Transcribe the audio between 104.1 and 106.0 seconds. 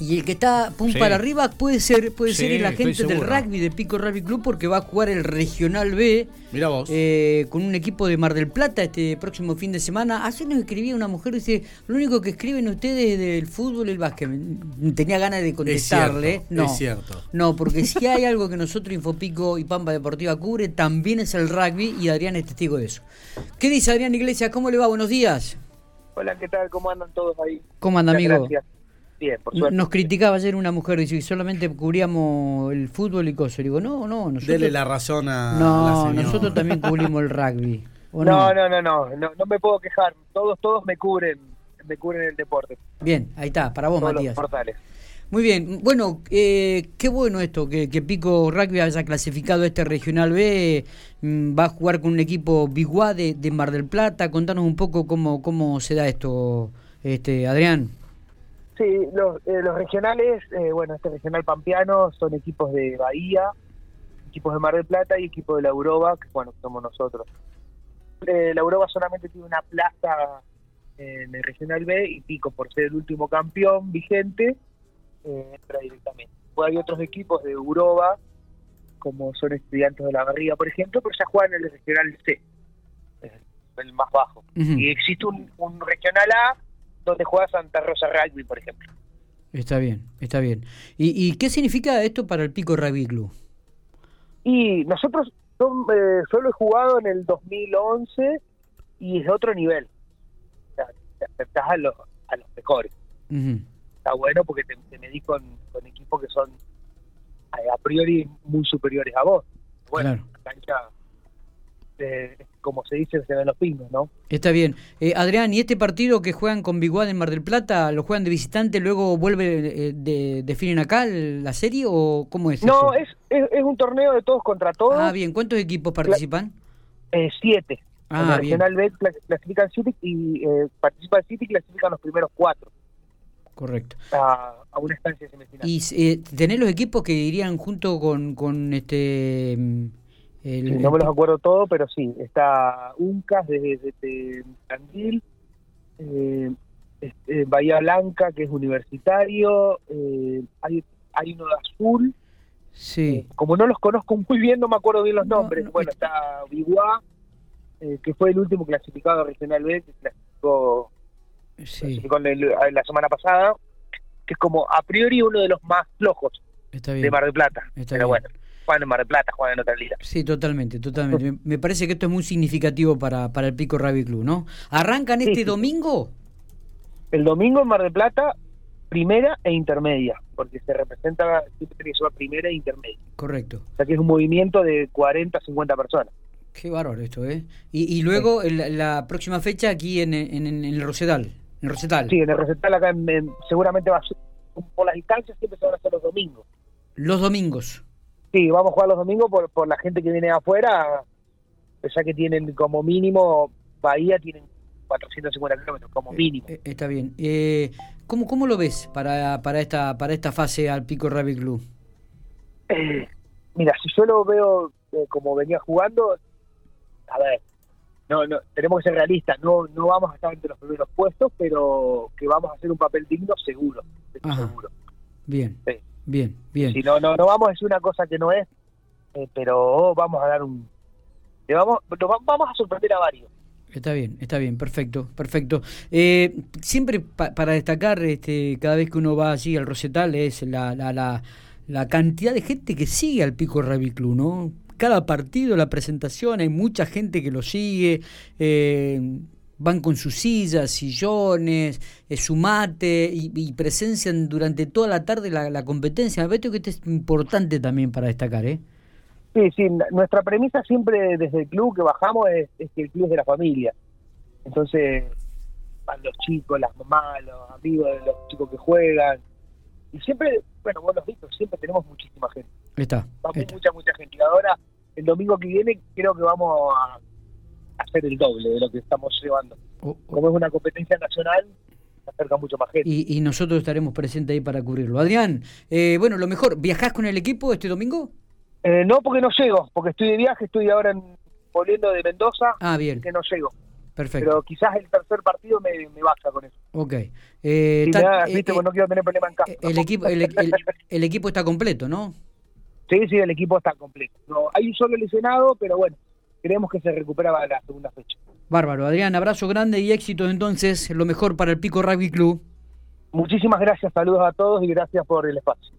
bueno porque te, te medís con, con,